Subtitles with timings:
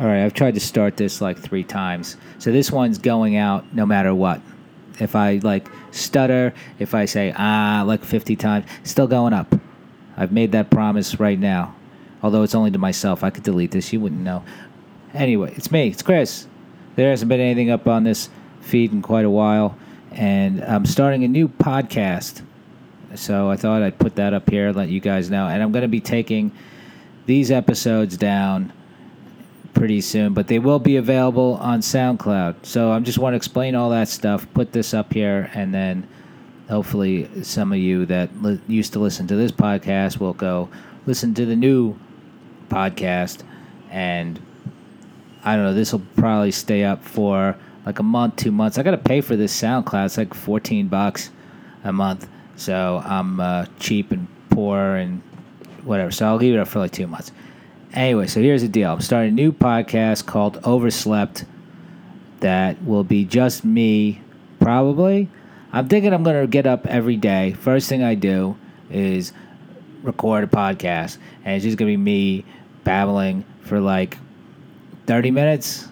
[0.00, 2.16] All right, I've tried to start this like three times.
[2.38, 4.40] So this one's going out no matter what.
[5.00, 9.52] If I like stutter, if I say ah like 50 times, still going up.
[10.16, 11.74] I've made that promise right now.
[12.22, 13.24] Although it's only to myself.
[13.24, 13.92] I could delete this.
[13.92, 14.44] You wouldn't know.
[15.14, 15.88] Anyway, it's me.
[15.88, 16.46] It's Chris.
[16.94, 18.28] There hasn't been anything up on this
[18.60, 19.76] feed in quite a while.
[20.12, 22.42] And I'm starting a new podcast.
[23.16, 25.48] So I thought I'd put that up here, let you guys know.
[25.48, 26.52] And I'm going to be taking
[27.26, 28.72] these episodes down
[29.74, 32.66] pretty soon, but they will be available on SoundCloud.
[32.66, 36.08] So I just want to explain all that stuff, put this up here, and then
[36.68, 40.68] hopefully some of you that li- used to listen to this podcast will go
[41.06, 41.96] listen to the new
[42.68, 43.42] podcast.
[43.90, 44.40] And
[45.44, 48.78] I don't know, this will probably stay up for like a month, two months.
[48.78, 50.06] I got to pay for this SoundCloud.
[50.06, 51.30] It's like 14 bucks
[51.84, 52.28] a month.
[52.56, 55.22] So I'm uh, cheap and poor and
[55.84, 56.10] whatever.
[56.10, 57.32] So I'll leave it up for like two months.
[57.94, 58.92] Anyway, so here's the deal.
[58.92, 61.44] I'm starting a new podcast called Overslept
[62.40, 64.20] that will be just me,
[64.60, 65.28] probably.
[65.72, 67.52] I'm thinking I'm going to get up every day.
[67.52, 68.56] First thing I do
[68.90, 69.32] is
[70.02, 72.44] record a podcast, and it's just going to be me
[72.84, 74.18] babbling for like
[75.06, 75.88] 30 minutes.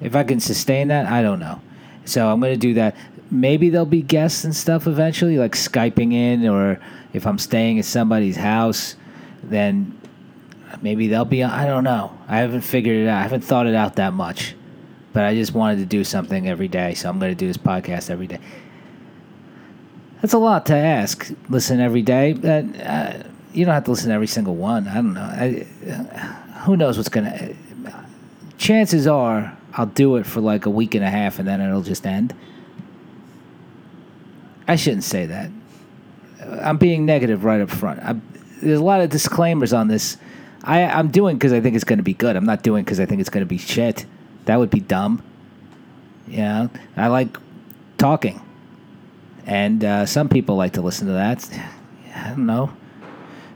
[0.00, 1.60] If I can sustain that, I don't know.
[2.04, 2.96] So I'm going to do that.
[3.30, 6.80] Maybe there'll be guests and stuff eventually, like Skyping in, or
[7.12, 8.96] if I'm staying at somebody's house,
[9.42, 9.98] then
[10.80, 11.42] maybe they'll be.
[11.42, 12.16] I don't know.
[12.28, 13.18] I haven't figured it out.
[13.18, 14.54] I haven't thought it out that much,
[15.12, 17.56] but I just wanted to do something every day, so I'm going to do this
[17.56, 18.38] podcast every day.
[20.20, 21.30] That's a lot to ask.
[21.48, 22.34] Listen every day.
[22.34, 24.88] Uh, uh, you don't have to listen to every single one.
[24.88, 25.20] I don't know.
[25.20, 27.54] I, uh, who knows what's going to.
[28.56, 31.82] Chances are I'll do it for like a week and a half and then it'll
[31.82, 32.34] just end.
[34.68, 35.50] I shouldn't say that.
[36.62, 38.00] I'm being negative right up front.
[38.00, 38.14] i
[38.60, 40.16] there's a lot of disclaimers on this.
[40.64, 42.36] I, I'm doing because I think it's going to be good.
[42.36, 44.06] I'm not doing because I think it's going to be shit.
[44.44, 45.22] That would be dumb.
[46.28, 47.36] Yeah, I like
[47.98, 48.40] talking,
[49.44, 51.48] and uh, some people like to listen to that.
[52.14, 52.72] I don't know.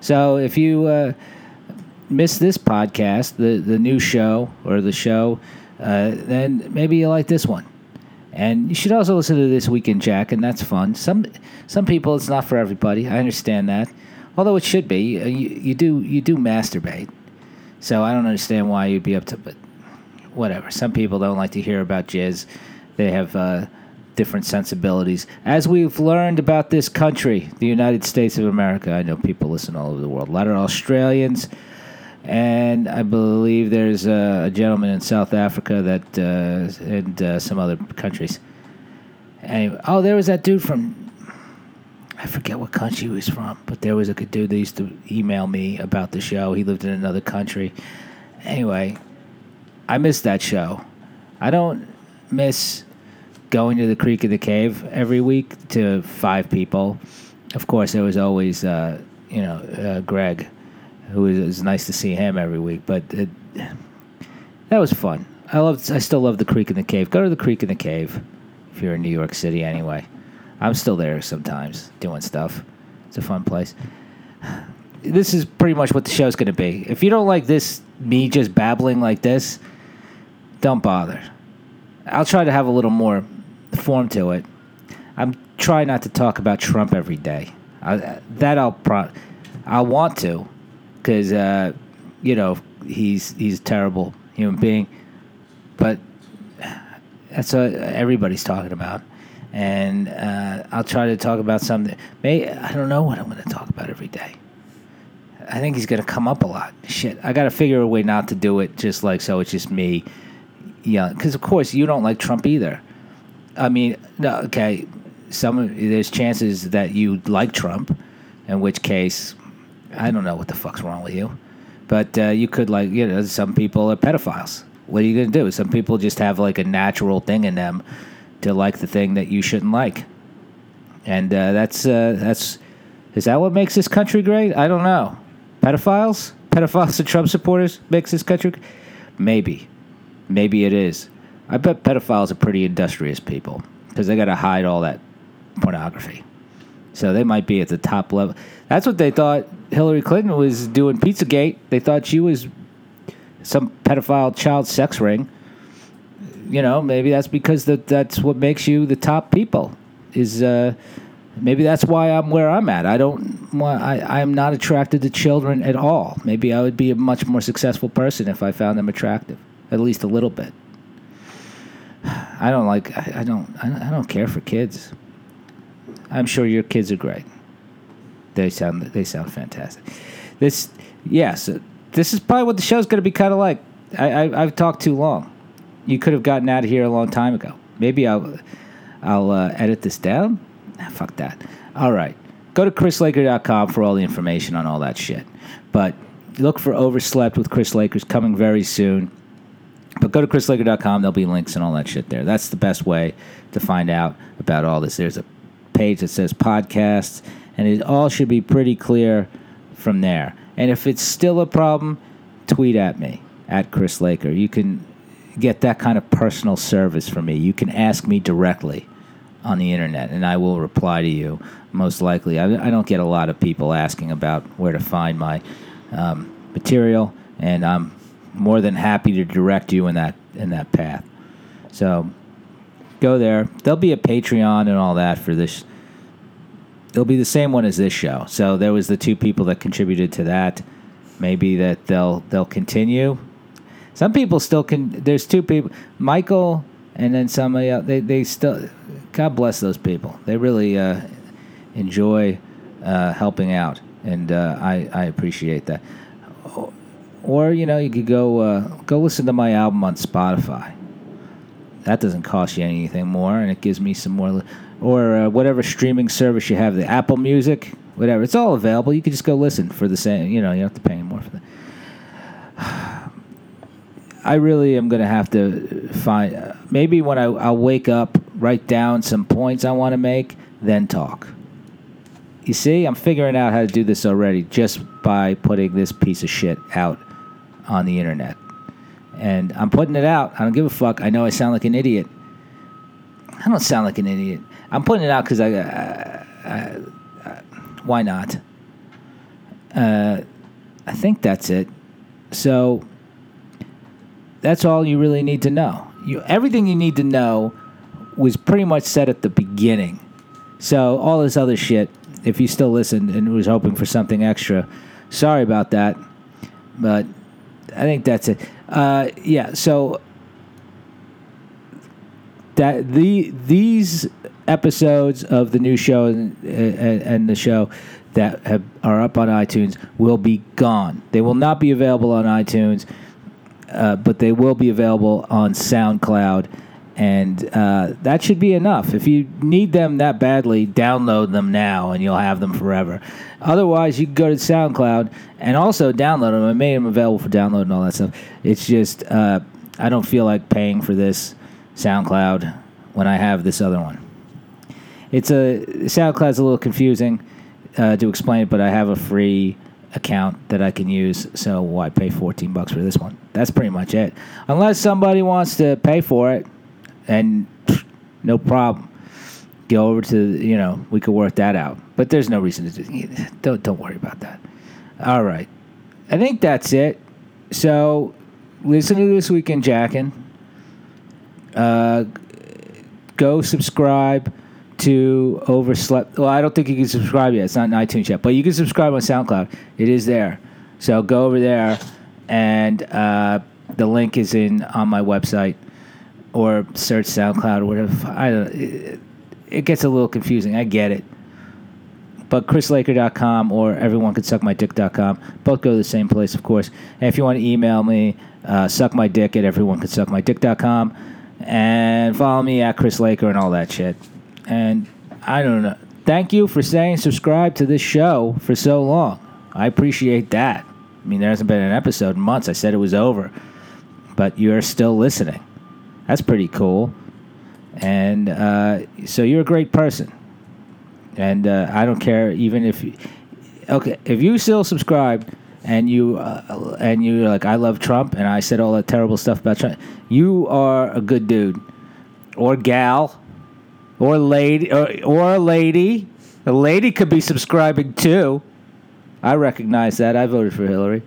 [0.00, 1.12] So if you uh,
[2.10, 5.38] miss this podcast, the the new show or the show,
[5.78, 7.66] uh, then maybe you like this one.
[8.32, 10.94] And you should also listen to this weekend, Jack, and that's fun.
[10.94, 11.26] Some
[11.66, 13.08] some people, it's not for everybody.
[13.08, 13.88] I understand that.
[14.36, 17.08] Although it should be, uh, you, you do you do masturbate,
[17.80, 19.36] so I don't understand why you'd be up to.
[19.36, 19.54] But
[20.34, 20.70] whatever.
[20.70, 22.46] Some people don't like to hear about jizz.
[22.96, 23.66] They have uh,
[24.14, 25.26] different sensibilities.
[25.44, 29.76] As we've learned about this country, the United States of America, I know people listen
[29.76, 30.28] all over the world.
[30.28, 31.48] A lot of Australians,
[32.24, 37.58] and I believe there's a, a gentleman in South Africa that uh, and uh, some
[37.58, 38.38] other countries.
[39.42, 41.05] Anyway, oh, there was that dude from
[42.18, 44.90] I forget what country he was from, but there was a dude that used to
[45.10, 46.54] email me about the show.
[46.54, 47.72] He lived in another country.
[48.42, 48.96] Anyway,
[49.88, 50.84] I miss that show.
[51.40, 51.86] I don't
[52.30, 52.84] miss
[53.50, 56.98] going to the creek and the cave every week to five people.
[57.54, 59.00] Of course, there was always, uh,
[59.30, 60.48] you know, uh, Greg,
[61.10, 62.82] who was, nice to see him every week.
[62.86, 63.28] But it,
[64.70, 65.26] that was fun.
[65.52, 65.90] I love.
[65.90, 67.10] I still love the creek in the cave.
[67.10, 68.20] Go to the creek in the cave
[68.74, 70.04] if you're in New York City, anyway.
[70.60, 72.62] I'm still there sometimes doing stuff.
[73.08, 73.74] It's a fun place.
[75.02, 76.84] This is pretty much what the show's going to be.
[76.88, 79.58] If you don't like this, me just babbling like this,
[80.60, 81.22] don't bother.
[82.06, 83.24] I'll try to have a little more
[83.72, 84.44] form to it.
[85.16, 87.52] I'm trying not to talk about Trump every day.
[87.82, 89.10] I, that I'll pro-
[89.64, 90.48] I want to,
[90.98, 91.72] because uh,
[92.22, 94.86] you know he's he's a terrible human being,
[95.76, 95.98] but
[97.30, 99.02] that's what everybody's talking about
[99.56, 101.96] and uh, I'll try to talk about something.
[102.22, 104.34] May I don't know what I'm going to talk about every day.
[105.48, 106.74] I think he's going to come up a lot.
[106.86, 109.40] Shit, I got to figure a way not to do it just like so.
[109.40, 110.04] It's just me,
[110.82, 111.08] yeah.
[111.08, 112.82] Because of course you don't like Trump either.
[113.56, 114.86] I mean, no, okay.
[115.30, 117.98] Some there's chances that you like Trump,
[118.48, 119.34] in which case,
[119.96, 121.34] I don't know what the fuck's wrong with you.
[121.88, 124.64] But uh, you could like you know some people are pedophiles.
[124.86, 125.50] What are you going to do?
[125.50, 127.82] Some people just have like a natural thing in them
[128.42, 130.04] to like the thing that you shouldn't like.
[131.04, 132.58] And uh, that's uh, that's
[133.14, 134.54] is that what makes this country great?
[134.54, 135.16] I don't know.
[135.62, 138.52] Pedophiles, pedophiles and Trump supporters makes this country.
[139.18, 139.68] Maybe,
[140.28, 141.08] maybe it is.
[141.48, 145.00] I bet pedophiles are pretty industrious people because they got to hide all that
[145.62, 146.24] pornography.
[146.92, 148.34] So they might be at the top level.
[148.68, 151.58] That's what they thought Hillary Clinton was doing Pizzagate.
[151.70, 152.48] They thought she was
[153.42, 155.28] some pedophile child sex ring
[156.48, 159.72] you know, maybe that's because that that's what makes you the top people.
[160.14, 160.74] Is uh,
[161.36, 162.86] maybe that's why I'm where I'm at.
[162.86, 163.82] I don't want.
[163.82, 166.18] I I'm not attracted to children at all.
[166.24, 169.38] Maybe I would be a much more successful person if I found them attractive.
[169.70, 170.52] at least a little bit.
[172.04, 172.96] I don't like.
[172.96, 173.54] I, I don't.
[173.62, 174.92] I, don't care for kids.
[176.10, 177.24] I'm sure your kids are great.
[178.34, 178.82] They sound.
[178.82, 179.82] They sound fantastic.
[180.38, 180.70] This.
[181.08, 181.48] Yes.
[181.92, 183.62] this is probably what the show's going to be kind of like.
[183.98, 185.32] I, I I've talked too long.
[185.86, 187.54] You could have gotten out of here a long time ago.
[187.78, 188.38] Maybe I'll
[189.02, 190.40] I'll uh, edit this down.
[190.78, 191.40] Nah, fuck that.
[191.74, 192.16] All right.
[192.54, 195.26] Go to chrislaker.com for all the information on all that shit.
[195.72, 195.94] But
[196.38, 199.10] look for Overslept with Chris Laker's coming very soon.
[200.00, 201.02] But go to chrislaker.com.
[201.02, 202.24] There'll be links and all that shit there.
[202.24, 203.14] That's the best way
[203.52, 204.96] to find out about all this.
[204.96, 205.24] There's a
[205.74, 207.22] page that says podcasts,
[207.56, 209.28] and it all should be pretty clear
[209.74, 210.34] from there.
[210.56, 211.98] And if it's still a problem,
[212.46, 214.30] tweet at me at Chris Laker.
[214.30, 214.84] You can
[215.38, 217.34] get that kind of personal service from me.
[217.36, 218.88] You can ask me directly
[219.44, 221.40] on the internet, and I will reply to you.
[221.72, 225.18] Most likely, I, I don't get a lot of people asking about where to find
[225.18, 225.42] my
[225.92, 227.92] um, material, and I'm
[228.34, 231.04] more than happy to direct you in that in that path.
[231.72, 232.10] So
[233.00, 233.44] go there.
[233.62, 235.64] There'll be a Patreon and all that for this.
[236.90, 238.24] It'll be the same one as this show.
[238.26, 240.62] So there was the two people that contributed to that.
[241.18, 243.18] Maybe that they'll they'll continue.
[243.96, 244.90] Some people still can.
[244.90, 246.62] There's two people, Michael,
[246.96, 247.86] and then somebody else.
[247.86, 248.68] They they still.
[249.12, 250.20] God bless those people.
[250.26, 251.00] They really uh,
[251.74, 252.38] enjoy
[252.84, 255.80] uh, helping out, and uh, I I appreciate that.
[257.22, 260.74] Or you know you could go uh, go listen to my album on Spotify.
[261.84, 264.42] That doesn't cost you anything more, and it gives me some more.
[264.82, 268.22] Or uh, whatever streaming service you have, the Apple Music, whatever.
[268.22, 268.92] It's all available.
[268.92, 270.30] You can just go listen for the same.
[270.30, 271.42] You know you don't have to pay any more for that.
[274.26, 278.66] I really am going to have to find maybe when I, I'll wake up, write
[278.66, 281.28] down some points I want to make, then talk.
[282.44, 286.24] You see, I'm figuring out how to do this already just by putting this piece
[286.24, 286.98] of shit out
[287.68, 288.36] on the internet.
[289.16, 290.32] And I'm putting it out.
[290.34, 291.00] I don't give a fuck.
[291.00, 292.08] I know I sound like an idiot.
[293.32, 294.40] I don't sound like an idiot.
[294.72, 296.24] I'm putting it out because I,
[297.84, 298.36] why not?
[299.72, 300.22] Uh,
[300.84, 301.68] I think that's it.
[302.32, 302.82] So
[304.40, 305.90] that's all you really need to know.
[306.04, 307.52] You, everything you need to know
[308.16, 310.00] was pretty much said at the beginning.
[310.58, 311.90] So all this other shit,
[312.24, 314.68] if you still listened and was hoping for something extra,
[315.10, 315.96] sorry about that.
[316.78, 317.06] But
[317.74, 318.40] I think that's it.
[318.68, 319.54] Uh, yeah.
[319.54, 320.00] So
[322.56, 324.08] that the these
[324.48, 327.68] episodes of the new show and, and, and the show
[328.14, 331.02] that have, are up on iTunes will be gone.
[331.12, 332.86] They will not be available on iTunes
[333.76, 336.46] uh, but they will be available on SoundCloud.
[336.96, 338.94] And uh, that should be enough.
[338.94, 343.02] If you need them that badly, download them now and you'll have them forever.
[343.42, 346.44] Otherwise, you can go to SoundCloud and also download them.
[346.44, 348.16] I made them available for download and all that stuff.
[348.42, 349.40] It's just, uh,
[349.78, 351.34] I don't feel like paying for this
[351.76, 352.56] SoundCloud
[352.94, 354.02] when I have this other one.
[355.12, 357.24] It's a SoundCloud's a little confusing
[357.76, 359.56] uh, to explain but I have a free
[359.96, 361.26] account that I can use.
[361.34, 363.16] So why pay 14 bucks for this one?
[363.32, 364.14] That's pretty much it.
[364.46, 366.46] Unless somebody wants to pay for it,
[367.08, 367.46] and
[368.22, 368.88] no problem.
[369.68, 371.78] Go over to you know we could work that out.
[371.96, 373.08] But there's no reason to do.
[373.42, 374.38] Don't don't worry about that.
[375.04, 375.48] All right,
[376.10, 377.00] I think that's it.
[377.50, 378.14] So
[378.62, 380.12] listen to this weekend, Jackin.
[381.54, 382.04] Uh,
[383.16, 384.32] go subscribe
[384.78, 386.18] to Overslept.
[386.18, 387.44] Well, I don't think you can subscribe yet.
[387.44, 389.52] It's not in iTunes yet, but you can subscribe on SoundCloud.
[389.78, 390.38] It is there.
[390.78, 391.78] So go over there,
[392.28, 393.40] and uh,
[393.76, 395.54] the link is in on my website,
[396.32, 398.08] or search SoundCloud or whatever.
[398.08, 398.48] I don't.
[398.48, 399.00] It,
[399.48, 400.56] it gets a little confusing.
[400.56, 401.04] I get it.
[402.28, 406.70] But chrislaker.com or everyonecould.suckmydick.com both go to the same place, of course.
[407.00, 410.96] And if you want to email me, uh, suckmydick at everyonecould.suckmydick.com
[411.40, 413.94] and follow me at Chris Laker and all that shit.
[414.46, 414.86] And
[415.22, 415.76] I don't know.
[416.04, 419.20] Thank you for saying subscribe to this show for so long.
[419.52, 420.64] I appreciate that.
[420.64, 422.48] I mean, there hasn't been an episode in months.
[422.48, 423.32] I said it was over,
[424.14, 425.42] but you're still listening.
[426.06, 426.94] That's pretty cool.
[427.74, 430.12] And uh, so you're a great person.
[431.16, 432.92] And uh, I don't care even if you,
[433.68, 435.32] okay, if you still subscribe
[435.64, 439.16] and you uh, and you're like I love Trump and I said all that terrible
[439.16, 441.58] stuff about Trump, you are a good dude
[442.36, 443.18] or gal
[443.98, 446.08] or lady or, or a lady.
[446.44, 448.40] A lady could be subscribing too.
[449.22, 450.14] I recognize that.
[450.16, 451.02] I voted for Hillary.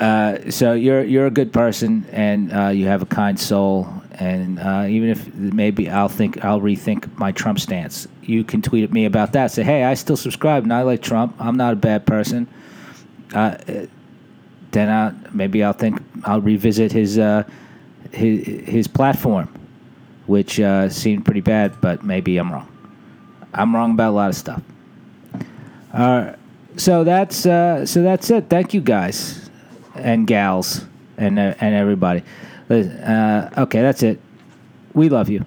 [0.00, 3.88] Uh, so you're you're a good person, and uh, you have a kind soul.
[4.18, 8.84] And uh, even if maybe I'll think I'll rethink my Trump stance, you can tweet
[8.84, 9.52] at me about that.
[9.52, 11.34] Say, hey, I still subscribe, and I like Trump.
[11.38, 12.48] I'm not a bad person.
[13.34, 13.56] Uh,
[14.70, 17.44] then I, maybe I'll think I'll revisit his uh,
[18.12, 19.48] his his platform,
[20.26, 22.68] which uh, seemed pretty bad, but maybe I'm wrong.
[23.54, 24.62] I'm wrong about a lot of stuff.
[25.92, 26.34] Uh,
[26.76, 28.50] so that's uh, so that's it.
[28.50, 29.48] Thank you guys
[29.94, 30.84] and gals
[31.16, 32.22] and uh, and everybody.
[32.68, 34.20] Uh, okay, that's it.
[34.92, 35.44] We love you.